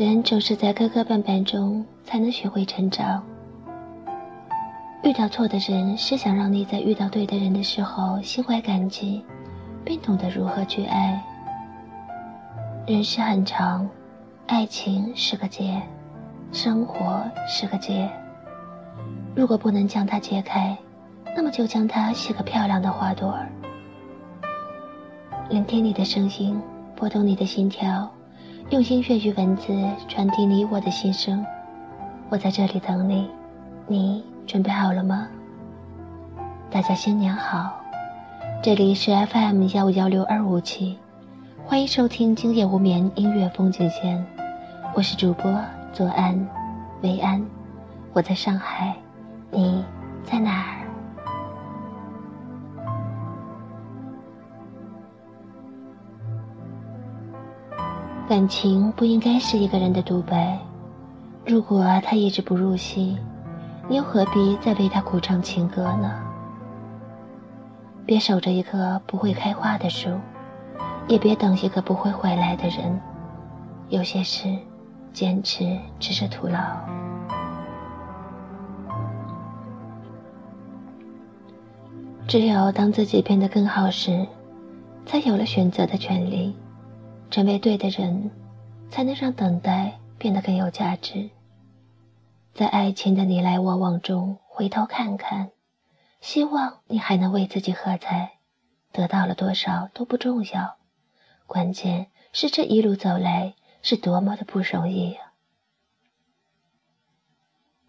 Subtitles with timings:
[0.00, 3.22] 人总是在磕磕绊绊中才能学会成长。
[5.02, 9.22] 遇到错的人，是想让你在遇到对的人的时候心怀感激，
[9.84, 11.22] 并懂得如何去爱。
[12.86, 13.86] 人世很长，
[14.46, 15.78] 爱情是个结，
[16.50, 18.10] 生活是个结。
[19.34, 20.74] 如果不能将它揭开，
[21.36, 23.52] 那么就将它写个漂亮的花朵儿。
[25.50, 26.58] 聆听你的声音，
[26.96, 28.10] 拨动你的心跳，
[28.68, 29.72] 用音乐与文字
[30.06, 31.44] 传递你我的心声。
[32.28, 33.28] 我在这里等你，
[33.88, 35.26] 你准备好了吗？
[36.70, 37.72] 大家新年好，
[38.62, 40.96] 这里是 FM 幺五幺六二五七，
[41.64, 44.24] 欢迎收听今夜无眠音乐风景线，
[44.94, 45.52] 我是主播
[45.92, 46.46] 左安，
[47.02, 47.44] 薇安，
[48.12, 48.94] 我在上海，
[49.50, 49.82] 你
[50.22, 50.79] 在哪儿？
[58.30, 60.56] 感情不应该是一个人的独白，
[61.44, 63.18] 如果他一直不入戏，
[63.88, 66.14] 你又何必再为他苦唱情歌呢？
[68.06, 70.10] 别守着一棵不会开花的树，
[71.08, 73.00] 也别等一个不会回来的人。
[73.88, 74.48] 有些事，
[75.12, 76.60] 坚持只是徒劳。
[82.28, 84.24] 只有当自己变得更好时，
[85.04, 86.54] 才有了选择的权利。
[87.30, 88.30] 成为对的人，
[88.90, 91.30] 才能让等待变得更有价值。
[92.52, 95.50] 在爱情的你来我往中回头看看，
[96.20, 98.32] 希望你还能为自己喝彩。
[98.92, 100.76] 得到了多少都不重要，
[101.46, 105.34] 关键是这一路走来是多么的不容易啊！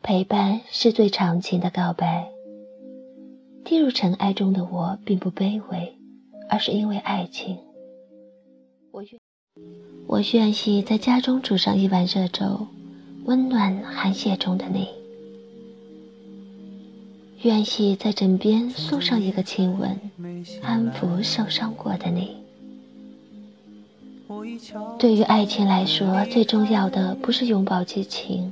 [0.03, 2.29] 陪伴是最长情的告白。
[3.65, 5.97] 跌入尘埃中的我并不卑微，
[6.49, 7.57] 而是因为爱情。
[10.07, 10.51] 我愿。
[10.67, 12.67] 意在家中煮上一碗热粥，
[13.23, 14.85] 温暖寒夜中的你；
[17.41, 19.99] 愿意在枕边送上一个亲吻，
[20.61, 22.37] 安抚受伤过的你。
[24.99, 28.51] 对于爱情来说，最重要的不是拥抱激情，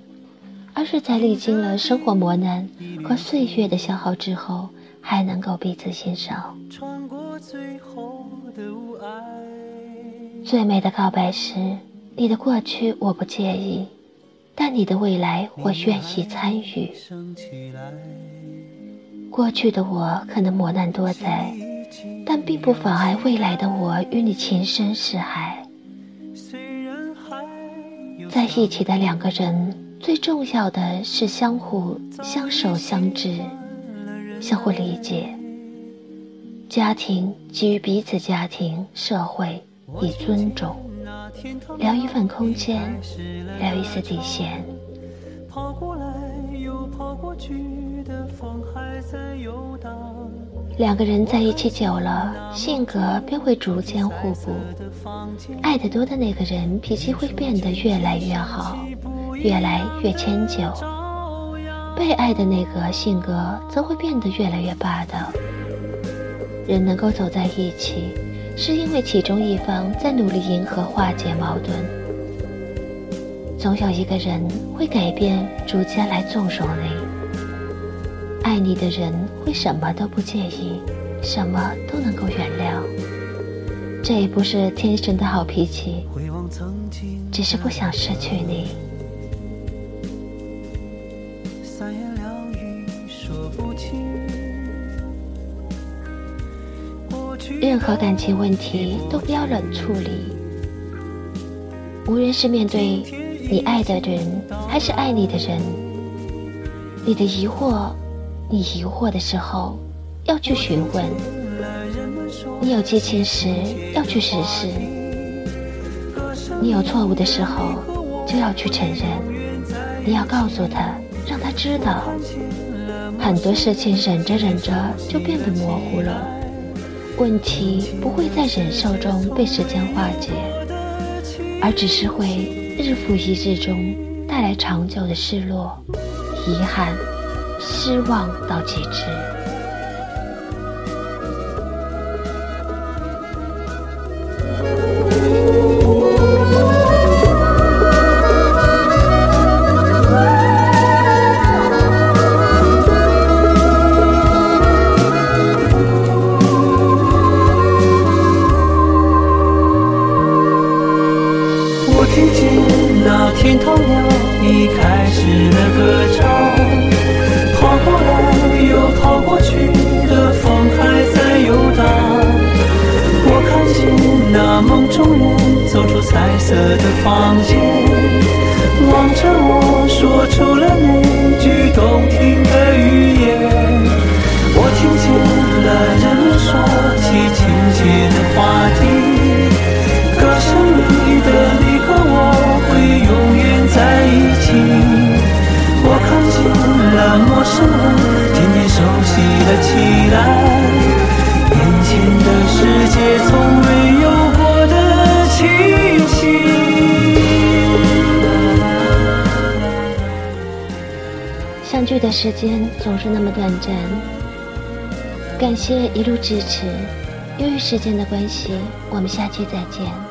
[0.74, 2.68] 而是在历经了生活磨难
[3.04, 4.70] 和岁月的消耗之后，
[5.02, 6.58] 还能够彼此欣赏。
[10.50, 11.78] 最美的告白是：
[12.16, 13.86] 你的过去我不介意，
[14.56, 16.92] 但你的未来我愿意参与。
[19.30, 21.54] 过去的我可能磨难多灾，
[22.26, 25.64] 但并不妨碍未来的我与你情深似海。
[28.31, 33.38] 在一起的两个人，最重要的是相互相守相知，
[34.42, 35.30] 相互理解。
[36.68, 39.64] 家庭给予彼此，家庭社会。
[40.02, 40.76] 以尊重，
[41.78, 43.00] 留一份空间，
[43.60, 44.64] 留一丝底线。
[50.78, 54.52] 两个人在一起久了，性格便会逐渐互补。
[55.62, 58.78] 爱得多的那个人，脾气会变得越来越好，
[59.34, 60.72] 越来越迁就；
[61.96, 65.18] 被爱的那个性格，则会变得越来越霸道。
[66.66, 68.14] 人能够走在一起。
[68.62, 71.74] 是因为其中一方在努力迎合、化解矛盾。
[73.58, 76.92] 总有一个人会改变，逐渐来纵容你。
[78.44, 79.14] 爱你的人
[79.46, 80.81] 会什么都不介意，
[81.24, 82.84] 什么都能够原谅。
[84.03, 86.06] 这也不是天生的好脾气，
[87.31, 88.68] 只是不想失去你。
[97.62, 100.10] 任何感情问题都不要冷处理。
[102.08, 103.04] 无论是面对
[103.50, 105.60] 你爱的人，还是爱你的人，
[107.06, 107.92] 你的疑惑，
[108.50, 109.78] 你疑惑的时候
[110.26, 111.06] 要去询问；
[112.62, 113.48] 你有激情时
[113.94, 114.68] 要去实施；
[116.62, 117.75] 你有错误的时候
[118.25, 119.06] 就要去承认。
[120.06, 120.96] 你要告诉他，
[121.28, 122.04] 让他知道，
[123.19, 124.72] 很多事情忍着忍着
[125.07, 126.38] 就变得模糊了。
[127.19, 130.31] 问题不会在忍受中被时间化解，
[131.62, 132.25] 而只是会
[132.80, 133.94] 日复一日中
[134.25, 135.77] 带来长久的失落、
[136.48, 136.95] 遗憾、
[137.60, 139.38] 失望到极致。
[176.78, 177.58] 的房间，
[178.92, 180.86] 望着我说出了那
[181.40, 183.28] 句动听的语言。
[184.56, 185.06] 我听见
[185.66, 185.68] 了
[186.04, 186.48] 人们说
[187.00, 187.40] 起亲
[187.76, 187.80] 切
[188.12, 188.38] 的话
[188.78, 188.80] 题，
[190.20, 190.48] 歌声
[190.78, 191.30] 里的
[191.62, 192.16] 你和我
[192.68, 192.70] 会
[193.08, 194.14] 永远在一
[194.44, 194.46] 起。
[195.82, 196.38] 我看见
[196.96, 197.82] 了陌生人
[198.36, 198.78] 渐渐熟
[199.08, 199.12] 悉
[199.48, 199.68] 了起
[200.12, 200.18] 来，
[201.56, 201.58] 眼
[201.88, 201.90] 前
[202.20, 202.58] 的世
[202.90, 202.96] 界
[203.26, 203.30] 从
[203.62, 203.68] 未
[211.80, 213.74] 相聚的时间总是那么短暂。
[215.40, 216.66] 感谢一路支持，
[217.38, 218.52] 由于时间的关系，
[218.90, 220.09] 我们下期再见。